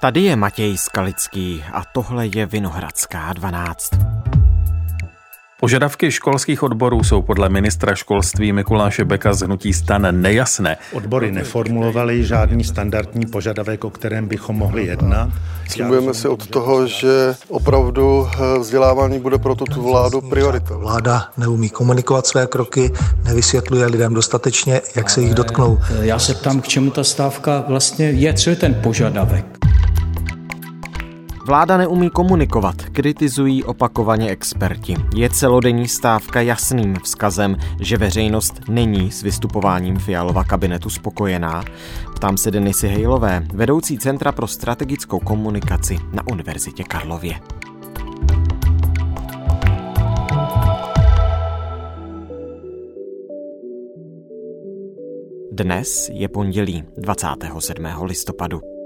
[0.00, 3.90] Tady je Matěj Skalický a tohle je Vinohradská 12.
[5.60, 10.76] Požadavky školských odborů jsou podle ministra školství Mikuláše Beka z hnutí stan nejasné.
[10.92, 15.30] Odbory neformulovaly žádný standardní požadavek, o kterém bychom mohli jednat.
[15.68, 20.76] Slibujeme si od toho, že opravdu eh, vzdělávání bude pro tuto vládu priorita.
[20.76, 22.92] Vláda neumí komunikovat své kroky,
[23.24, 25.78] nevysvětluje lidem dostatečně, jak se jich dotknou.
[26.00, 29.57] Já se ptám, k čemu ta stávka vlastně je, co je ten požadavek.
[31.48, 34.94] Vláda neumí komunikovat, kritizují opakovaně experti.
[35.14, 41.62] Je celodenní stávka jasným vzkazem, že veřejnost není s vystupováním Fialova kabinetu spokojená.
[42.16, 47.40] Ptám se Denisy Hejlové, vedoucí Centra pro strategickou komunikaci na Univerzitě Karlově.
[55.52, 57.86] Dnes je pondělí 27.
[58.02, 58.77] listopadu.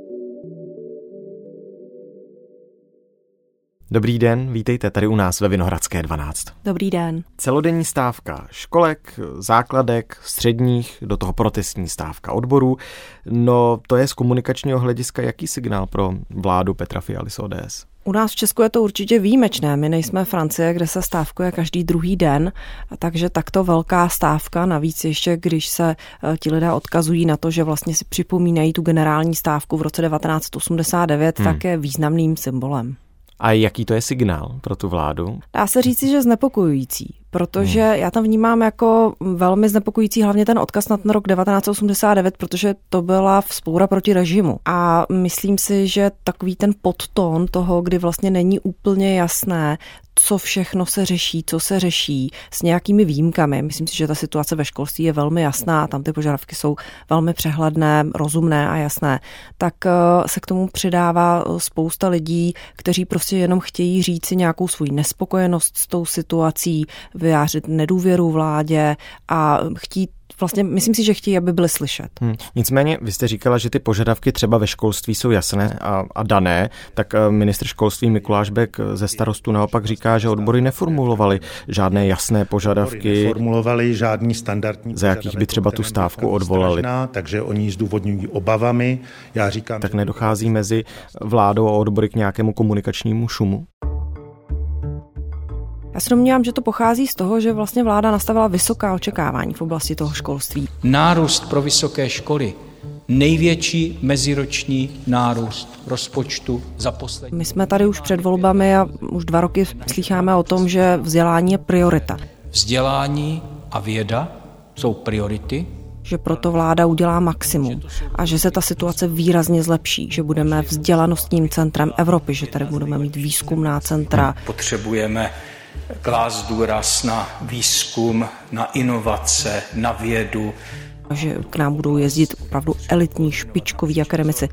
[3.92, 6.44] Dobrý den, vítejte tady u nás ve Vinohradské 12.
[6.64, 7.22] Dobrý den.
[7.36, 12.76] Celodenní stávka školek, základek, středních, do toho protestní stávka odborů.
[13.26, 17.84] No to je z komunikačního hlediska jaký signál pro vládu Petra Fialy z ODS?
[18.04, 19.76] U nás v Česku je to určitě výjimečné.
[19.76, 22.52] My nejsme Francie, kde se stávkuje každý druhý den,
[22.98, 27.64] takže takto velká stávka, navíc ještě když se eh, ti lidé odkazují na to, že
[27.64, 31.44] vlastně si připomínají tu generální stávku v roce 1989, hmm.
[31.44, 32.96] tak je významným symbolem.
[33.42, 35.40] A jaký to je signál pro tu vládu?
[35.52, 37.94] Dá se říci, že znepokojující protože hmm.
[37.94, 43.02] já tam vnímám jako velmi znepokojící hlavně ten odkaz na ten rok 1989, protože to
[43.02, 44.58] byla vzpoura proti režimu.
[44.64, 49.78] A myslím si, že takový ten podtón toho, kdy vlastně není úplně jasné,
[50.14, 53.62] co všechno se řeší, co se řeší s nějakými výjimkami.
[53.62, 56.76] Myslím si, že ta situace ve školství je velmi jasná, tam ty požadavky jsou
[57.10, 59.20] velmi přehledné, rozumné a jasné.
[59.58, 59.90] Tak eh,
[60.26, 65.76] se k tomu přidává spousta lidí, kteří prostě jenom chtějí říct si nějakou svou nespokojenost
[65.76, 66.86] s tou situací,
[67.22, 68.96] vyjářit nedůvěru vládě
[69.28, 70.10] a chtít
[70.40, 72.08] vlastně myslím si, že chtějí, aby byly slyšet.
[72.20, 72.34] Hmm.
[72.54, 76.70] Nicméně, vy jste říkala, že ty požadavky třeba ve školství jsou jasné a, a dané,
[76.94, 82.44] tak eh, ministr školství Mikuláš Bek ze starostu naopak říká, že odbory neformulovali žádné jasné
[82.44, 83.24] požadavky.
[83.24, 86.82] Neformulovali žádný standardní Za jakých by třeba tu stávku odvolali.
[87.10, 88.98] Takže oni zdůvodňují obavami.
[89.34, 90.84] Já říkám, tak nedochází mezi
[91.20, 93.66] vládou a odbory k nějakému komunikačnímu šumu?
[95.94, 99.62] Já se domnívám, že to pochází z toho, že vlastně vláda nastavila vysoká očekávání v
[99.62, 100.68] oblasti toho školství.
[100.82, 102.54] Nárůst pro vysoké školy
[103.08, 107.38] největší meziroční nárůst rozpočtu za poslední.
[107.38, 111.52] My jsme tady už před volbami a už dva roky slycháme o tom, že vzdělání
[111.52, 112.16] je priorita.
[112.50, 114.32] Vzdělání a věda
[114.74, 115.66] jsou priority,
[116.02, 117.80] že proto vláda udělá maximum
[118.14, 122.98] a že se ta situace výrazně zlepší, že budeme vzdělanostním centrem Evropy, že tady budeme
[122.98, 124.34] mít výzkumná centra.
[124.46, 125.30] Potřebujeme
[126.02, 130.54] klást důraz na výzkum, na inovace, na vědu.
[131.10, 134.48] Že k nám budou jezdit opravdu elitní špičkoví akademici.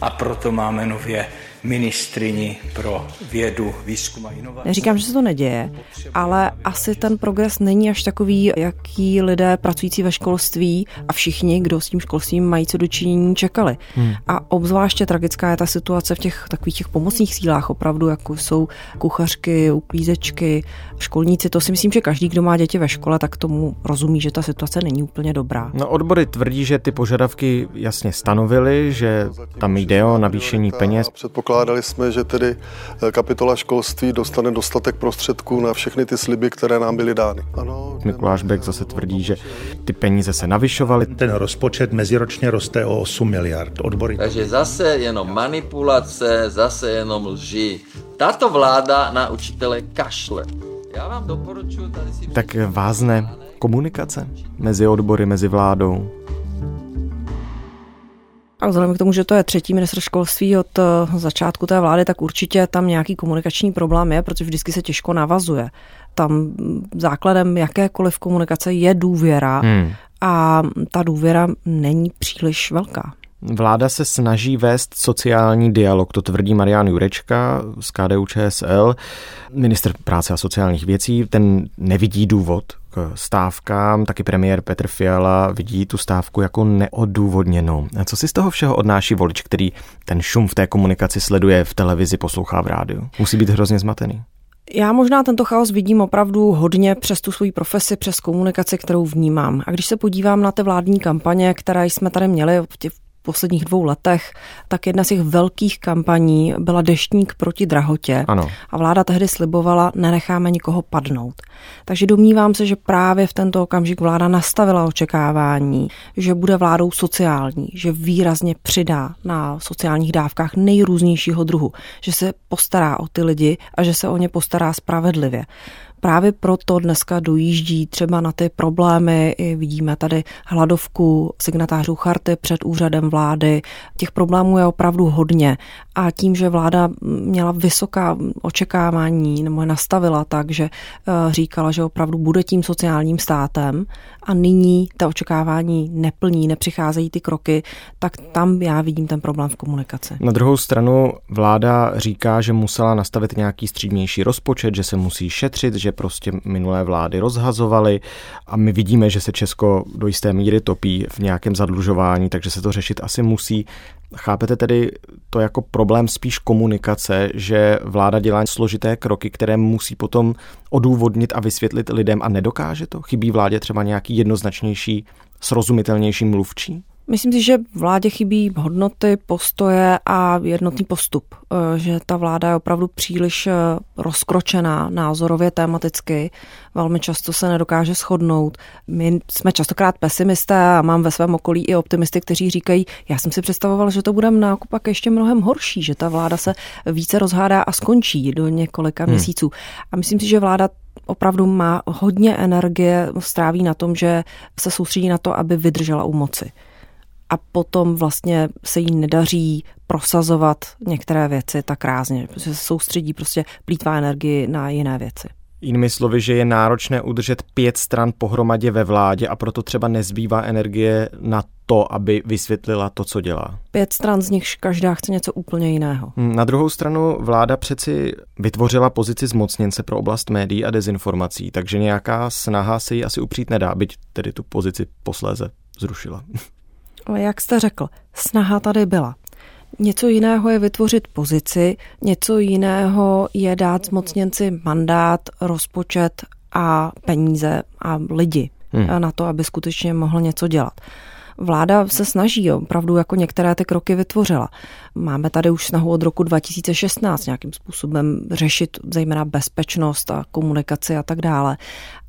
[0.00, 1.26] A proto máme nově
[1.64, 4.68] ministrini pro vědu, výzkum a inovace.
[4.68, 5.72] Neříkám, že se to neděje,
[6.14, 11.80] ale asi ten progres není až takový, jaký lidé pracující ve školství a všichni, kdo
[11.80, 13.76] s tím školstvím mají co dočinění, čekali.
[13.94, 14.12] Hmm.
[14.26, 18.68] A obzvláště tragická je ta situace v těch takových těch pomocných sílách, opravdu, jako jsou
[18.98, 20.64] kuchařky, uklízečky,
[20.98, 21.50] školníci.
[21.50, 24.42] To si myslím, že každý, kdo má děti ve škole, tak tomu rozumí, že ta
[24.42, 25.70] situace není úplně dobrá.
[25.74, 29.28] No, odbory tvrdí, že ty požadavky jasně stanovily, že
[29.58, 31.06] tam jde o navýšení peněz.
[31.46, 32.56] Předpokládali jsme, že tedy
[33.08, 37.42] eh, kapitola školství dostane dostatek prostředků na všechny ty sliby, které nám byly dány.
[37.54, 39.36] Ano, Mikuláš Bek zase tvrdí, že
[39.84, 41.06] ty peníze se navyšovaly.
[41.06, 43.72] Ten rozpočet meziročně roste o 8 miliard.
[43.80, 44.16] Odbory.
[44.16, 47.80] Takže zase jenom manipulace, zase jenom lži.
[48.16, 50.44] Tato vláda na učitele kašle.
[50.96, 52.26] Já vám doporučuji tady si...
[52.26, 56.10] Tak vázne komunikace mezi odbory, mezi vládou,
[58.60, 60.82] a vzhledem k tomu, že to je třetí ministr školství od eh,
[61.18, 65.70] začátku té vlády, tak určitě tam nějaký komunikační problém je, protože vždycky se těžko navazuje.
[66.14, 66.52] Tam
[66.94, 69.92] základem jakékoliv komunikace je důvěra hmm.
[70.20, 73.14] a ta důvěra není příliš velká.
[73.54, 78.96] Vláda se snaží vést sociální dialog, to tvrdí Marian Jurečka z KDU ČSL,
[79.52, 85.86] minister práce a sociálních věcí, ten nevidí důvod k stávkám, taky premiér Petr Fiala vidí
[85.86, 87.88] tu stávku jako neodůvodněnou.
[88.00, 89.72] A co si z toho všeho odnáší volič, který
[90.04, 93.08] ten šum v té komunikaci sleduje v televizi, poslouchá v rádiu?
[93.18, 94.22] Musí být hrozně zmatený.
[94.74, 99.62] Já možná tento chaos vidím opravdu hodně přes tu svoji profesi, přes komunikaci, kterou vnímám.
[99.66, 102.78] A když se podívám na ty vládní kampaně, které jsme tady měli v
[103.26, 104.32] posledních dvou letech,
[104.68, 108.24] tak jedna z těch velkých kampaní byla deštník proti drahotě.
[108.28, 108.48] Ano.
[108.70, 111.34] A vláda tehdy slibovala, nenecháme nikoho padnout.
[111.84, 117.68] Takže domnívám se, že právě v tento okamžik vláda nastavila očekávání, že bude vládou sociální,
[117.74, 123.82] že výrazně přidá na sociálních dávkách nejrůznějšího druhu, že se postará o ty lidi a
[123.82, 125.44] že se o ně postará spravedlivě.
[126.06, 132.64] Právě proto dneska dojíždí třeba na ty problémy, i vidíme tady hladovku signatářů charty před
[132.64, 133.62] úřadem vlády.
[133.96, 135.58] Těch problémů je opravdu hodně
[135.94, 141.84] a tím, že vláda měla vysoká očekávání nebo je nastavila tak, že eh, říkala, že
[141.84, 143.86] opravdu bude tím sociálním státem
[144.22, 147.62] a nyní ta očekávání neplní, nepřicházejí ty kroky,
[147.98, 150.14] tak tam já vidím ten problém v komunikaci.
[150.20, 155.74] Na druhou stranu vláda říká, že musela nastavit nějaký střídnější rozpočet, že se musí šetřit,
[155.74, 158.00] že prostě minulé vlády rozhazovaly
[158.46, 162.62] a my vidíme, že se Česko do jisté míry topí v nějakém zadlužování, takže se
[162.62, 163.66] to řešit asi musí.
[164.16, 164.90] Chápete tedy
[165.30, 170.34] to jako problém spíš komunikace, že vláda dělá složité kroky, které musí potom
[170.70, 173.02] odůvodnit a vysvětlit lidem a nedokáže to?
[173.02, 175.06] Chybí vládě třeba nějaký jednoznačnější,
[175.40, 176.84] srozumitelnější mluvčí?
[177.10, 181.24] Myslím si, že vládě chybí hodnoty, postoje a jednotný postup.
[181.52, 183.52] Eh, že ta vláda je opravdu příliš eh,
[183.96, 186.30] rozkročená názorově, tematicky.
[186.74, 188.58] Velmi často se nedokáže shodnout.
[188.86, 193.32] My jsme častokrát pesimisté a mám ve svém okolí i optimisty, kteří říkají, já jsem
[193.32, 196.54] si představoval, že to bude naopak ještě mnohem horší, že ta vláda se
[196.86, 199.12] více rozhádá a skončí do několika hmm.
[199.12, 199.50] měsíců.
[199.92, 200.68] A myslím si, že vláda
[201.06, 204.24] opravdu má hodně energie, stráví na tom, že
[204.60, 206.52] se soustředí na to, aby vydržela u moci
[207.30, 213.44] a potom vlastně se jí nedaří prosazovat některé věci tak rázně, protože se soustředí prostě
[213.64, 215.28] plítvá energii na jiné věci.
[215.60, 220.42] Jinými slovy, že je náročné udržet pět stran pohromadě ve vládě a proto třeba nezbývá
[220.42, 223.58] energie na to, aby vysvětlila to, co dělá.
[223.70, 226.12] Pět stran z nichž každá chce něco úplně jiného.
[226.16, 231.78] Hmm, na druhou stranu vláda přeci vytvořila pozici zmocněnce pro oblast médií a dezinformací, takže
[231.78, 235.50] nějaká snaha se jí asi upřít nedá, byť tedy tu pozici posléze
[235.80, 236.24] zrušila.
[237.06, 239.14] Ale jak jste řekl, snaha tady byla.
[239.78, 247.98] Něco jiného je vytvořit pozici, něco jiného je dát zmocněnci mandát, rozpočet a peníze a
[248.10, 249.00] lidi hmm.
[249.00, 250.80] na to, aby skutečně mohl něco dělat.
[251.38, 254.48] Vláda se snaží, opravdu jako některé ty kroky vytvořila.
[254.94, 261.02] Máme tady už snahu od roku 2016 nějakým způsobem řešit zejména bezpečnost a komunikaci a
[261.02, 261.56] tak dále.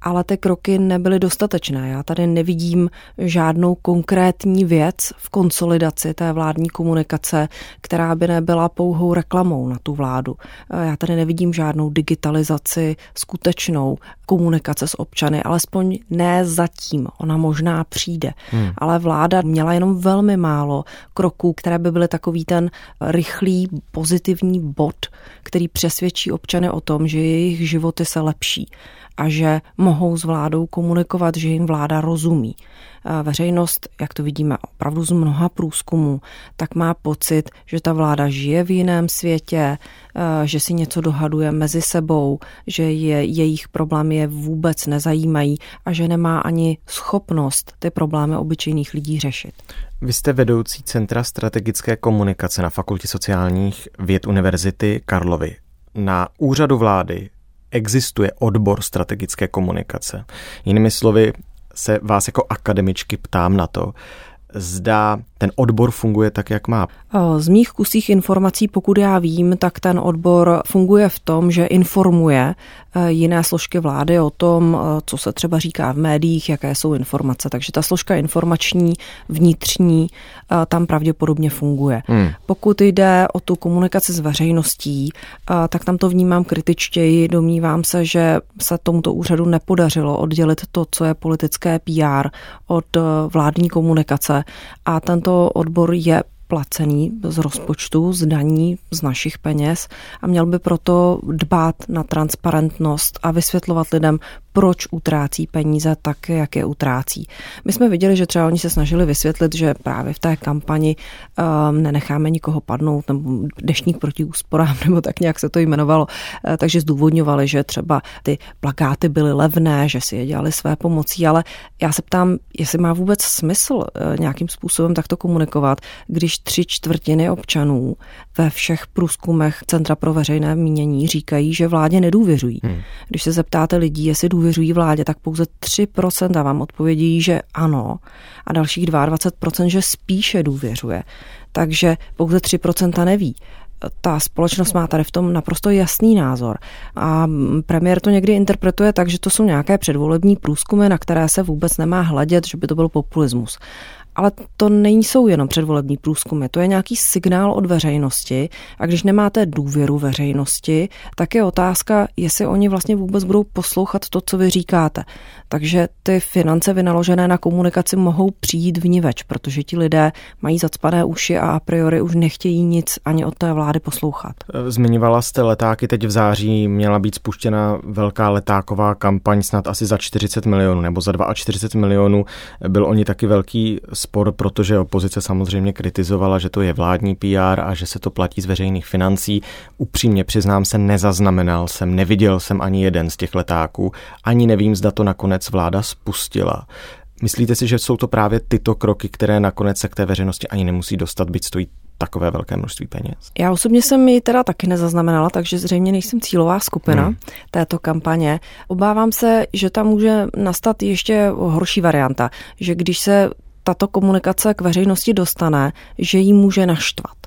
[0.02, 1.90] Ale ty kroky nebyly dostatečné.
[1.90, 7.48] Já tady nevidím žádnou konkrétní věc v konsolidaci té vládní komunikace,
[7.82, 10.36] která by nebyla pouhou reklamou na tu vládu.
[10.84, 17.08] Já tady nevidím žádnou digitalizaci skutečnou komunikace s občany, alespoň ne zatím.
[17.18, 18.34] Ona možná přijde.
[18.52, 18.72] Hmm.
[18.78, 20.84] Ale vláda měla jenom velmi málo
[21.14, 22.72] kroků, které by byly takový ten
[23.02, 24.96] rychlý pozitivní bod,
[25.44, 28.70] který přesvědčí občany o tom, že jejich životy se lepší
[29.18, 32.56] a že mohou s vládou komunikovat, že jim vláda rozumí.
[33.24, 36.22] Veřejnost, jak to vidíme opravdu z mnoha průzkumů,
[36.58, 39.78] tak má pocit, že ta vláda žije v jiném světě,
[40.44, 46.08] že si něco dohaduje mezi sebou, že je, jejich problémy je vůbec nezajímají a že
[46.08, 49.54] nemá ani schopnost ty problémy obyčejných lidí řešit.
[50.02, 55.56] Vy jste vedoucí Centra strategické komunikace na Fakultě sociálních věd Univerzity Karlovy.
[55.96, 57.30] Na úřadu vlády
[57.72, 60.26] existuje odbor strategické komunikace.
[60.66, 61.34] Jinými slovy
[61.76, 63.94] se vás jako akademičky ptám na to,
[64.54, 66.88] zda ten odbor funguje tak, jak má.
[67.38, 72.56] Z mých kusích informací, pokud já vím, tak ten odbor funguje v tom, že informuje
[72.96, 76.94] e, jiné složky vlády o tom, e, co se třeba říká v médiích, jaké jsou
[76.94, 77.50] informace.
[77.50, 78.94] Takže ta složka informační,
[79.30, 82.02] vnitřní, e, tam pravděpodobně funguje.
[82.06, 82.30] Hmm.
[82.46, 85.10] Pokud jde o tu komunikaci s veřejností,
[85.70, 87.28] tak tam to vnímám kritičtěji.
[87.28, 92.30] Domnívám se, že se tomuto úřadu nepodařilo oddělit to, co je politické PR
[92.68, 92.86] od
[93.34, 94.44] vládní komunikace
[94.86, 99.88] a tento odbor je placený z rozpočtu, z daní, z našich peněz
[100.22, 104.20] a měl by proto dbát na transparentnost a vysvětlovat lidem,
[104.58, 107.28] proč utrácí peníze tak, jak je utrácí.
[107.66, 110.96] My jsme viděli, že třeba oni se snažili vysvětlit, že právě v té kampani
[111.70, 116.58] um, nenecháme nikoho padnout, nebo deštník proti úsporám, nebo tak nějak se to jmenovalo, uh,
[116.58, 121.44] takže zdůvodňovali, že třeba ty plakáty byly levné, že si je dělali své pomocí, ale
[121.82, 123.84] já se ptám, jestli má vůbec smysl uh,
[124.20, 127.96] nějakým způsobem takto komunikovat, když tři čtvrtiny občanů
[128.38, 132.60] ve všech průzkumech Centra pro veřejné mínění říkají, že vládě nedůvěřují.
[132.64, 132.82] Hmm.
[133.08, 137.98] Když se zeptáte lidí, jestli důvěřují důvěřují vládě, tak pouze 3% vám odpovědí, že ano
[138.46, 141.04] a dalších 22%, že spíše důvěřuje.
[141.52, 143.36] Takže pouze 3% neví
[144.02, 146.58] ta společnost má tady v tom naprosto jasný názor.
[146.96, 147.28] A
[147.66, 151.78] premiér to někdy interpretuje tak, že to jsou nějaké předvolební průzkumy, na které se vůbec
[151.78, 153.60] nemá hledět, že by to byl populismus.
[154.18, 159.46] Ale to nejsou jenom předvolební průzkumy, to je nějaký signál od veřejnosti a když nemáte
[159.46, 165.04] důvěru veřejnosti, tak je otázka, jestli oni vlastně vůbec budou poslouchat to, co vy říkáte.
[165.50, 171.38] Takže ty finance vynaložené na komunikaci mohou přijít vniveč, protože ti lidé mají zacpané uši
[171.38, 174.36] a a priori už nechtějí nic ani od té vlády poslouchat.
[174.68, 179.98] Zmiňovala jste letáky, teď v září měla být spuštěna velká letáková kampaň snad asi za
[179.98, 182.26] 40 milionů nebo za 42 milionů.
[182.68, 187.74] Byl oni taky velký spor, protože opozice samozřejmě kritizovala, že to je vládní PR a
[187.74, 189.42] že se to platí z veřejných financí.
[189.78, 193.92] Upřímně přiznám se, nezaznamenal jsem, neviděl jsem ani jeden z těch letáků,
[194.24, 196.68] ani nevím, zda to nakonec vláda spustila.
[197.22, 200.64] Myslíte si, že jsou to právě tyto kroky, které nakonec se k té veřejnosti ani
[200.64, 203.32] nemusí dostat, byť stojí takové velké množství peněz?
[203.40, 207.16] Já osobně jsem ji teda taky nezaznamenala, takže zřejmě nejsem cílová skupina hmm.
[207.52, 208.40] této kampaně.
[208.68, 213.30] Obávám se, že tam může nastat ještě horší varianta, že když se
[213.68, 217.18] tato komunikace k veřejnosti dostane, že ji může naštvat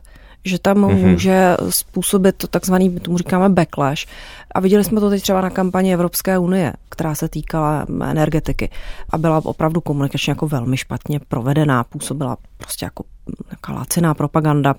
[0.45, 1.11] že tam mm-hmm.
[1.11, 4.07] může způsobit to takzvaný, tomu říkáme backlash.
[4.55, 8.71] A viděli jsme to teď třeba na kampani Evropské unie, která se týkala energetiky
[9.11, 13.05] a byla opravdu komunikačně jako velmi špatně provedená, působila prostě jako
[13.51, 14.75] nějaká laciná propaganda,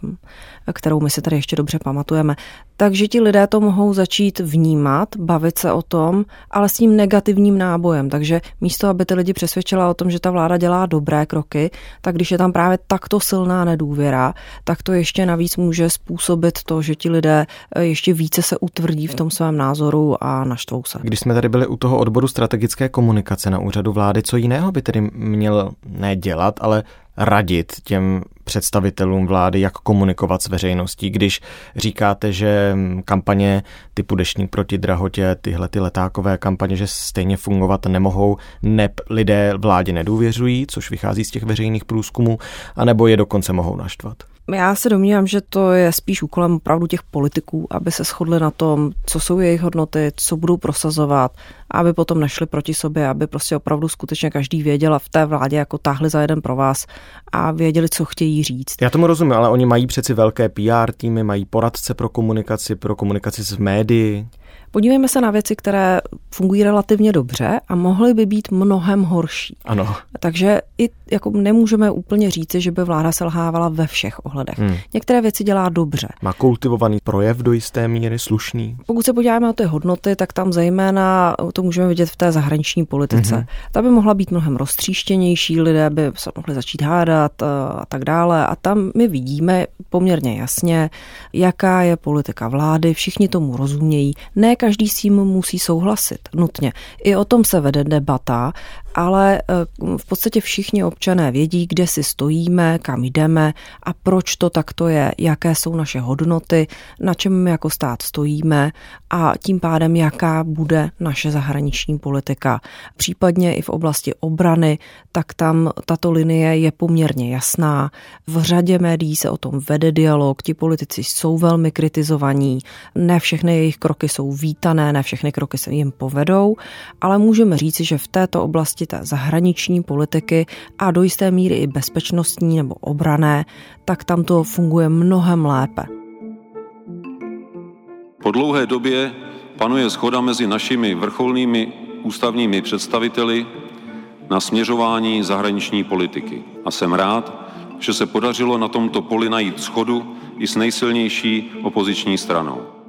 [0.73, 2.35] kterou my si tady ještě dobře pamatujeme.
[2.77, 7.57] Takže ti lidé to mohou začít vnímat, bavit se o tom, ale s tím negativním
[7.57, 8.09] nábojem.
[8.09, 12.15] Takže místo, aby ty lidi přesvědčila o tom, že ta vláda dělá dobré kroky, tak
[12.15, 16.95] když je tam právě takto silná nedůvěra, tak to ještě navíc může způsobit to, že
[16.95, 20.99] ti lidé eh, ještě více se utvrdí v tom svém názoru a naštvou se.
[21.01, 24.81] Když jsme tady byli u toho odboru strategické komunikace na úřadu vlády, co jiného by
[24.81, 26.83] tedy měl nedělat, ale
[27.21, 31.41] radit těm představitelům vlády, jak komunikovat s veřejností, když
[31.75, 32.75] říkáte, že
[33.05, 33.63] kampaně
[33.93, 39.93] typu Deštník proti drahotě, tyhle ty letákové kampaně, že stejně fungovat nemohou, neb lidé vládě
[39.93, 42.37] nedůvěřují, což vychází z těch veřejných průzkumů,
[42.75, 44.30] anebo je dokonce mohou naštvat.
[44.49, 48.51] Já se domnívám, že to je spíš úkolem opravdu těch politiků, aby se shodli na
[48.51, 51.31] tom, co jsou jejich hodnoty, co budou prosazovat,
[51.71, 55.57] aby potom nešli proti sobě, aby prostě opravdu skutečně každý věděl a v té vládě
[55.57, 56.85] jako táhli za jeden pro vás
[57.31, 58.75] a věděli, co chtějí říct.
[58.81, 62.95] Já tomu rozumím, ale oni mají přeci velké PR týmy, mají poradce pro komunikaci, pro
[62.95, 64.27] komunikaci s médií.
[64.71, 66.01] Podívejme se na věci, které
[66.33, 69.57] fungují relativně dobře a mohly by být mnohem horší.
[69.65, 69.95] Ano.
[70.19, 74.59] Takže i jako nemůžeme úplně říci, že by vláda selhávala ve všech ohledech.
[74.59, 74.75] Hmm.
[74.93, 76.07] Některé věci dělá dobře.
[76.21, 78.77] Má kultivovaný projev do jisté míry, slušný.
[78.85, 82.85] Pokud se podíváme na ty hodnoty, tak tam zejména to můžeme vidět v té zahraniční
[82.85, 83.35] politice.
[83.35, 83.45] Hmm.
[83.71, 88.05] Ta by mohla být mnohem roztříštěnější, lidé by se mohli začít hádat eh, a tak
[88.05, 88.47] dále.
[88.47, 90.89] A tam my vidíme poměrně jasně,
[91.33, 94.13] jaká je politika vlády, všichni tomu rozumějí.
[94.35, 96.73] Ne každý s tím musí souhlasit nutně.
[97.03, 98.53] I o tom se vede debata,
[98.95, 99.65] ale eh,
[99.97, 103.53] v podstatě všichni občané vědí, kde si stojíme, kam jdeme
[103.83, 106.67] a proč to takto je, jaké jsou naše hodnoty,
[106.99, 108.71] na čem jako stát stojíme
[109.09, 112.61] a tím pádem, jaká bude naše zahraniční politika.
[112.97, 114.79] Případně i v oblasti obrany,
[115.11, 117.91] tak tam tato linie je poměrně jasná.
[118.27, 122.59] V řadě médií se o tom vede dialog, ti politici jsou velmi kritizovaní,
[122.95, 126.55] ne všechny jejich kroky jsou vítané, ne všechny kroky se jim povedou,
[127.01, 130.45] ale můžeme říci, že v této oblasti té zahraniční politiky
[130.79, 133.45] a do jisté míry i bezpečnostní nebo obrané,
[133.85, 135.83] tak tam to funguje mnohem lépe.
[138.23, 139.11] Po dlouhé době
[139.57, 143.45] panuje schoda mezi našimi vrcholnými ústavními představiteli
[144.29, 146.43] na směřování zahraniční politiky.
[146.65, 147.31] A jsem rád,
[147.79, 152.80] že se podařilo na tomto poli najít schodu i s nejsilnější opoziční stranou.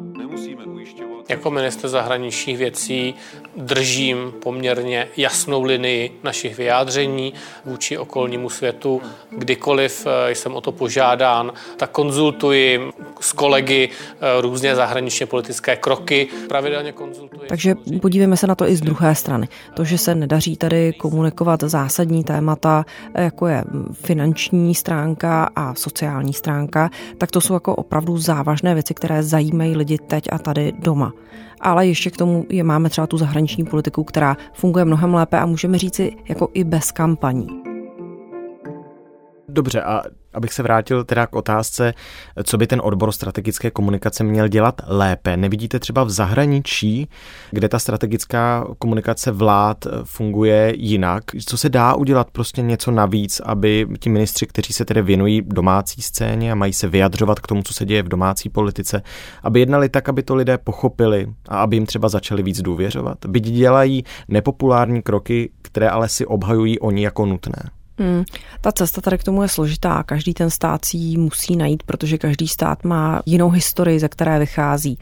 [1.33, 3.15] Jako minister zahraničních věcí
[3.57, 7.33] držím poměrně jasnou linii našich vyjádření
[7.65, 9.03] vůči okolnímu světu.
[9.31, 12.81] Kdykoliv eh, jsem o to požádán, tak konzultuji
[13.21, 16.29] s kolegy eh, různě zahraničně politické kroky.
[16.49, 17.49] Pravidelně konzultuji.
[17.49, 19.49] Takže podívejme se na to i z druhé strany.
[19.75, 26.91] To, že se nedaří tady komunikovat zásadní témata, jako je finanční stránka a sociální stránka,
[27.19, 31.13] tak to jsou jako opravdu závažné věci, které zajímají lidi teď a tady doma
[31.63, 35.47] ale ještě k tomu je, máme třeba tu zahraniční politiku, která funguje mnohem lépe a
[35.47, 37.49] můžeme říci jako i bez kampaní.
[39.49, 40.03] Dobře, a
[40.35, 41.95] abych se vrátil teda k otázce,
[42.45, 45.37] co by ten odbor strategické komunikace měl dělat lépe.
[45.37, 47.09] Nevidíte třeba v zahraničí,
[47.51, 51.25] kde ta strategická komunikace vlád funguje jinak?
[51.47, 56.03] Co se dá udělat prostě něco navíc, aby ti ministři, kteří se tedy věnují domácí
[56.03, 59.03] scéně a mají se vyjadřovat k tomu, co se děje v domácí politice,
[59.43, 63.19] aby jednali tak, aby to lidé pochopili a aby jim třeba začali víc důvěřovat?
[63.27, 67.82] Byť dělají nepopulární kroky, které ale si obhajují oni jako nutné.
[68.03, 68.25] Hmm,
[68.61, 70.03] ta cesta tady k tomu je složitá.
[70.03, 74.39] Každý ten stát si ji musí najít, protože každý stát má jinou historii, ze které
[74.39, 74.99] vychází.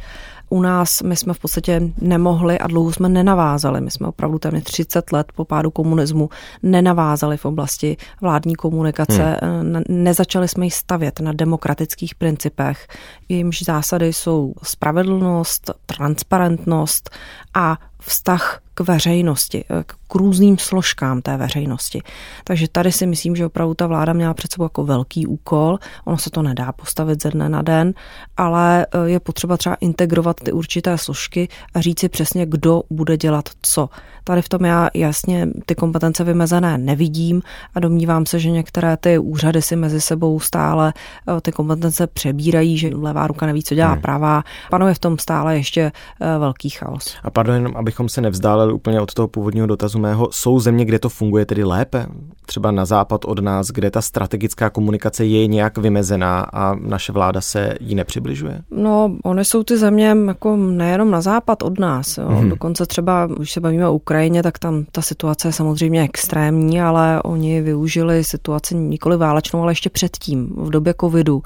[0.48, 3.80] U nás my jsme v podstatě nemohli a dlouho jsme nenavázali.
[3.80, 6.28] My jsme opravdu téměř 30 let po pádu komunismu
[6.62, 9.36] nenavázali v oblasti vládní komunikace.
[9.42, 9.82] Hmm.
[9.88, 12.86] Nezačali jsme ji stavět na demokratických principech.
[13.28, 17.10] Jejímž zásady jsou spravedlnost, transparentnost
[17.54, 19.64] a vztah k veřejnosti,
[20.08, 22.02] k různým složkám té veřejnosti.
[22.44, 25.78] Takže tady si myslím, že opravdu ta vláda měla před sebou jako velký úkol.
[26.04, 27.94] Ono se to nedá postavit ze dne na den,
[28.36, 33.16] ale eh, je potřeba třeba integrovat ty určité složky a říct si přesně, kdo bude
[33.16, 33.88] dělat co.
[34.24, 37.42] Tady v tom já jasně ty kompetence vymezené nevidím
[37.74, 40.92] a domnívám se, že některé ty úřady si mezi sebou stále
[41.28, 44.02] eh, ty kompetence přebírají, že levá ruka neví, co dělá hmm.
[44.02, 44.42] pravá.
[44.70, 47.16] Panuje v tom stále ještě eh, velký chaos.
[47.22, 50.98] A pardon, jenom abychom se nevzdáleli úplně od toho původního dotazu mého, jsou země, kde
[50.98, 52.06] to funguje tedy lépe?
[52.46, 57.40] Třeba na západ od nás, kde ta strategická komunikace je nějak vymezená a naše vláda
[57.40, 58.62] se jí nepřibližuje?
[58.70, 62.18] No, ony jsou ty země jako nejenom na západ od nás.
[62.18, 62.28] Jo.
[62.28, 62.48] Hmm.
[62.48, 67.22] Dokonce třeba, když se bavíme o Ukrajině, tak tam ta situace je samozřejmě extrémní, ale
[67.22, 71.42] oni využili situaci nikoli válečnou, ale ještě předtím, v době covidu,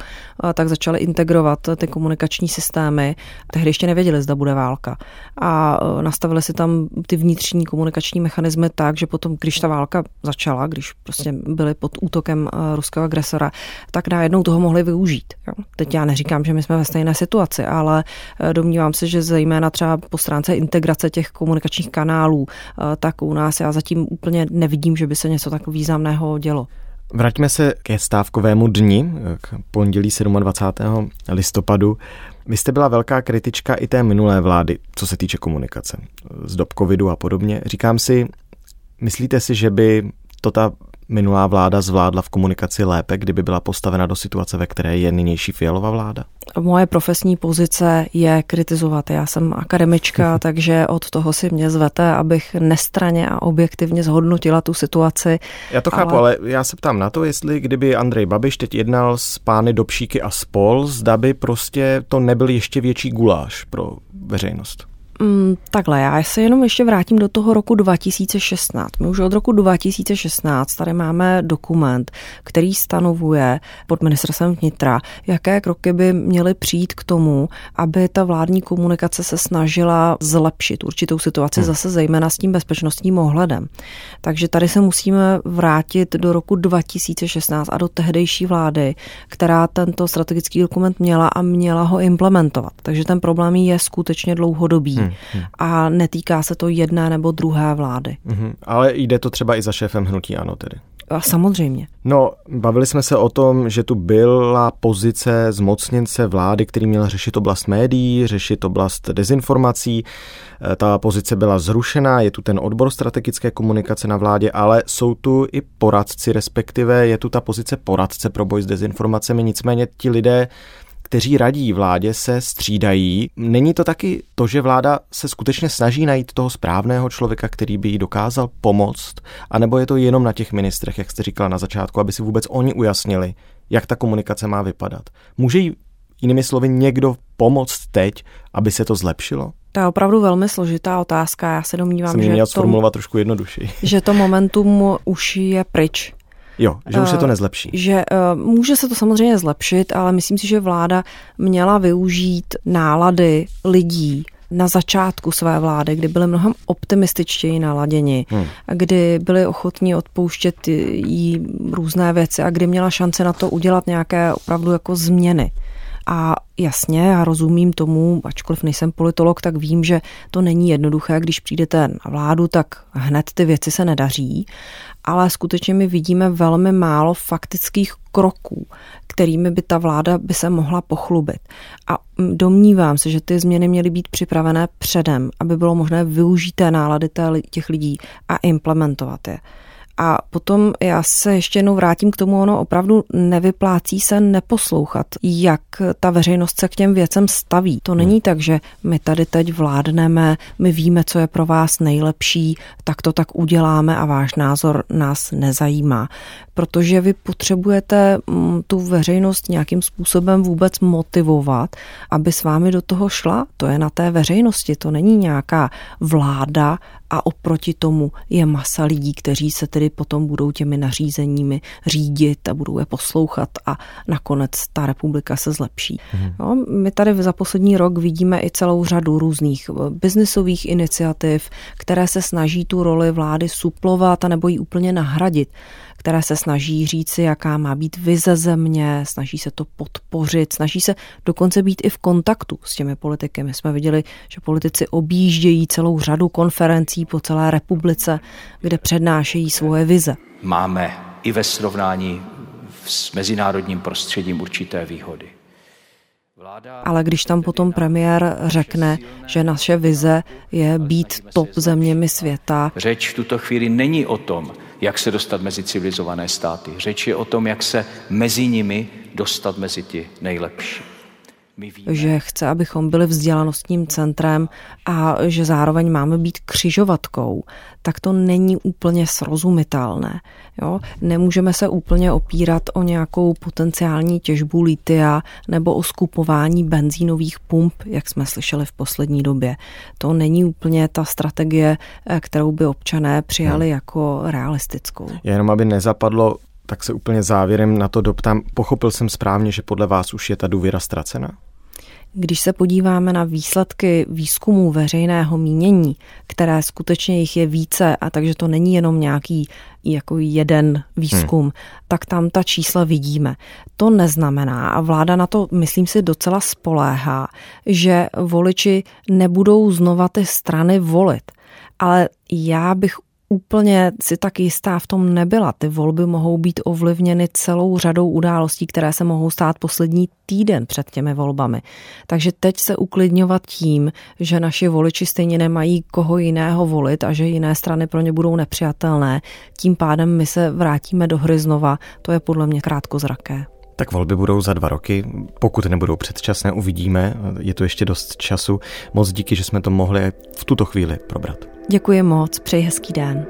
[0.54, 3.16] tak začali integrovat ty komunikační systémy.
[3.52, 4.96] Tehdy ještě nevěděli, zda bude válka.
[5.40, 6.02] A e,
[6.34, 10.92] nastavili si tam ty vnitřní komunikační mechanismy tak, že potom, když ta válka začala, když
[10.92, 13.50] prostě byli pod útokem e, ruského agresora,
[13.90, 15.34] tak najednou toho mohli využít.
[15.76, 18.04] Teď já neříkám, že my jsme ve stejné situaci, ale
[18.40, 22.46] e, domnívám se, že zejména třeba po stránce integrace těch komunikačních kanálů,
[22.98, 26.66] tak u nás já zatím úplně nevidím, že by se něco tak významného dělo.
[27.14, 30.08] Vraťme se ke stávkovému dni, k pondělí
[30.40, 31.10] 27.
[31.28, 31.98] listopadu.
[32.46, 35.96] Vy jste byla velká kritička i té minulé vlády, co se týče komunikace,
[36.44, 37.60] z dob covidu a podobně.
[37.66, 38.28] Říkám si,
[39.00, 40.72] myslíte si, že by to ta
[41.08, 45.52] minulá vláda zvládla v komunikaci lépe, kdyby byla postavena do situace, ve které je nynější
[45.52, 46.24] fialová vláda?
[46.60, 49.10] Moje profesní pozice je kritizovat.
[49.10, 54.74] Já jsem akademička, takže od toho si mě zvete, abych nestraně a objektivně zhodnotila tu
[54.74, 55.38] situaci.
[55.70, 56.36] Já to chápu, ale...
[56.38, 60.22] ale já se ptám na to, jestli kdyby Andrej Babiš teď jednal s pány Dobšíky
[60.22, 64.93] a spol, zda by prostě to nebyl ještě větší guláš pro veřejnost.
[65.20, 68.90] Mm, takhle, já se jenom ještě vrátím do toho roku 2016.
[69.00, 72.12] My už od roku 2016 tady máme dokument,
[72.44, 78.62] který stanovuje pod ministerstvem vnitra, jaké kroky by měly přijít k tomu, aby ta vládní
[78.62, 81.66] komunikace se snažila zlepšit určitou situaci, hmm.
[81.66, 83.68] zase zejména s tím bezpečnostním ohledem.
[84.20, 88.94] Takže tady se musíme vrátit do roku 2016 a do tehdejší vlády,
[89.28, 92.72] která tento strategický dokument měla a měla ho implementovat.
[92.82, 94.96] Takže ten problém je skutečně dlouhodobý.
[94.96, 95.42] Hmm hmm.
[95.58, 98.16] a netýká se to jedné nebo druhé vlády.
[98.26, 98.54] Hmm.
[98.62, 100.80] Ale jde to třeba i za šéfem hnutí ano tedy.
[101.08, 101.86] A samozřejmě.
[102.04, 107.36] No, bavili jsme se o tom, že tu byla pozice zmocněnce vlády, který měl řešit
[107.36, 110.04] oblast médií, řešit oblast dezinformací.
[110.72, 115.14] E, ta pozice byla zrušená, je tu ten odbor strategické komunikace na vládě, ale jsou
[115.14, 119.42] tu i poradci, respektive je tu ta pozice poradce pro boj s dezinformacemi.
[119.42, 120.48] Nicméně ti lidé
[121.04, 123.30] kteří radí vládě, se střídají.
[123.36, 127.88] Není to taky to, že vláda se skutečně snaží najít toho správného člověka, který by
[127.88, 129.14] jí dokázal pomoct,
[129.50, 132.44] anebo je to jenom na těch ministrech, jak jste říkala na začátku, aby si vůbec
[132.50, 133.34] oni ujasnili,
[133.70, 135.02] jak ta komunikace má vypadat.
[135.38, 135.76] Může jí
[136.22, 139.52] jinými slovy někdo pomoct teď, aby se to zlepšilo?
[139.72, 141.54] To je opravdu velmi složitá otázka.
[141.54, 143.70] Já se domnívám, Jsem že, měl to, trošku jednodušší.
[143.82, 146.14] že to momentum už je pryč.
[146.58, 147.70] Jo, že už se to eh, nezlepší.
[147.72, 151.04] Že uh, může se to samozřejmě zlepšit, ale myslím si, že vláda
[151.38, 158.44] měla využít nálady lidí na začátku své vlády, kdy byli mnohem optimističtěji naladěni, hmm.
[158.72, 164.34] kdy byli ochotní odpouštět jí různé věci a kdy měla šance na to udělat nějaké
[164.34, 165.50] opravdu jako změny.
[166.06, 171.40] A jasně, já rozumím tomu, ačkoliv nejsem politolog, tak vím, že to není jednoduché, když
[171.40, 174.46] přijdete na vládu, tak hned ty věci se nedaří,
[175.04, 178.66] ale skutečně my vidíme velmi málo faktických kroků,
[179.06, 181.40] kterými by ta vláda by se mohla pochlubit.
[181.86, 186.70] A domnívám se, že ty změny měly být připravené předem, aby bylo možné využít té
[186.70, 187.08] nálady
[187.50, 187.96] těch lidí
[188.28, 189.38] a implementovat je.
[189.96, 195.60] A potom já se ještě jednou vrátím k tomu, ono opravdu nevyplácí se neposlouchat, jak
[196.00, 197.78] ta veřejnost se k těm věcem staví.
[197.82, 202.56] To není tak, že my tady teď vládneme, my víme, co je pro vás nejlepší,
[202.84, 206.08] tak to tak uděláme a váš názor nás nezajímá.
[206.54, 211.76] Protože vy potřebujete mm, tu veřejnost nějakým způsobem vůbec motivovat,
[212.10, 213.46] aby s vámi do toho šla.
[213.56, 216.78] To je na té veřejnosti, to není nějaká vláda
[217.10, 222.54] a oproti tomu je masa lidí, kteří se tedy potom budou těmi nařízeními řídit a
[222.54, 226.00] budou je poslouchat a nakonec ta republika se zlepší.
[226.14, 226.34] Mhm.
[226.38, 232.08] No, my tady za poslední rok vidíme i celou řadu různých eh, biznisových iniciativ, které
[232.08, 235.48] se snaží tu roli vlády suplovat a nebo ji úplně nahradit
[236.04, 240.94] které se snaží říci, jaká má být vize země, snaží se to podpořit, snaží se
[241.26, 243.42] dokonce být i v kontaktu s těmi politiky.
[243.42, 248.20] My jsme viděli, že politici objíždějí celou řadu konferencí po celé republice,
[248.60, 250.16] kde přednášejí svoje vize.
[250.42, 252.22] Máme i ve srovnání
[252.86, 255.26] s mezinárodním prostředím určité výhody.
[256.84, 262.72] Ale když tam potom premiér řekne, že naše vize je být top zeměmi světa.
[262.76, 264.52] Řeč v tuto chvíli není o tom,
[264.84, 266.70] jak se dostat mezi civilizované státy.
[266.78, 270.93] Řeč je o tom, jak se mezi nimi dostat mezi ty nejlepší.
[271.90, 274.48] Že chce, abychom byli vzdělanostním centrem
[274.86, 277.44] a že zároveň máme být křižovatkou,
[277.82, 280.20] tak to není úplně srozumitelné.
[280.62, 280.80] Jo?
[281.00, 288.08] Nemůžeme se úplně opírat o nějakou potenciální těžbu litia nebo o skupování benzínových pump, jak
[288.08, 289.56] jsme slyšeli v poslední době.
[289.98, 293.74] To není úplně ta strategie, eh, kterou by občané přijali no.
[293.74, 295.08] jako realistickou.
[295.24, 298.42] Jenom aby nezapadlo tak se úplně závěrem na to doptám.
[298.54, 301.30] Pochopil jsem správně, že podle vás už je ta důvěra ztracena?
[302.16, 305.96] Když se podíváme na výsledky výzkumů veřejného mínění,
[306.26, 309.48] které skutečně jich je více, a takže to není jenom nějaký
[309.84, 311.52] jako jeden výzkum, hmm.
[311.88, 313.36] tak tam ta čísla vidíme.
[313.76, 317.28] To neznamená, a vláda na to, myslím si, docela spoléhá,
[317.66, 321.32] že voliči nebudou znova ty strany volit.
[321.78, 322.94] Ale já bych
[323.28, 325.52] úplně si tak jistá v tom nebyla.
[325.52, 330.90] Ty volby mohou být ovlivněny celou řadou událostí, které se mohou stát poslední týden před
[330.90, 331.62] těmi volbami.
[332.06, 337.24] Takže teď se uklidňovat tím, že naši voliči stejně nemají koho jiného volit a že
[337.24, 339.20] jiné strany pro ně budou nepřijatelné,
[339.58, 343.44] tím pádem my se vrátíme do hry znova, to je podle mě krátkozraké.
[343.76, 345.04] Tak volby budou za dva roky,
[345.38, 348.60] pokud nebudou předčasné, uvidíme, je to ještě dost času.
[348.94, 351.44] Moc díky, že jsme to mohli v tuto chvíli probrat.
[351.68, 353.26] Děkuji moc, přeji hezký den.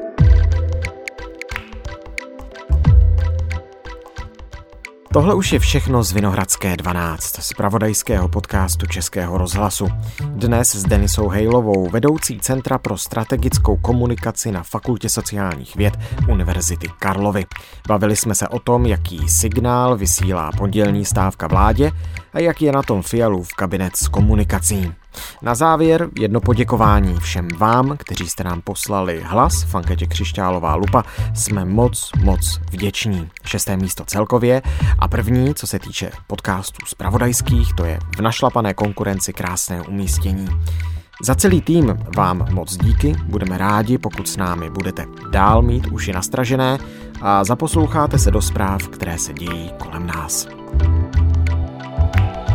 [5.14, 9.88] Tohle už je všechno z Vinohradské 12, z pravodajského podcastu Českého rozhlasu.
[10.20, 15.94] Dnes s Denisou Hejlovou, vedoucí Centra pro strategickou komunikaci na Fakultě sociálních věd
[16.28, 17.46] Univerzity Karlovy.
[17.88, 21.92] Bavili jsme se o tom, jaký signál vysílá pondělní stávka vládě
[22.34, 24.92] a jak je na tom Fialův kabinet s komunikací.
[25.42, 31.04] Na závěr jedno poděkování všem vám, kteří jste nám poslali hlas v anketě Křišťálová lupa.
[31.34, 33.30] Jsme moc, moc vděční.
[33.44, 34.62] Šesté místo celkově
[34.98, 40.48] a první, co se týče podcastů zpravodajských, to je v našlapané konkurenci krásné umístění.
[41.22, 46.12] Za celý tým vám moc díky, budeme rádi, pokud s námi budete dál mít uši
[46.12, 46.78] nastražené
[47.22, 50.46] a zaposloucháte se do zpráv, které se dějí kolem nás.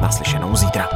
[0.01, 0.89] Naslyšenou zítra.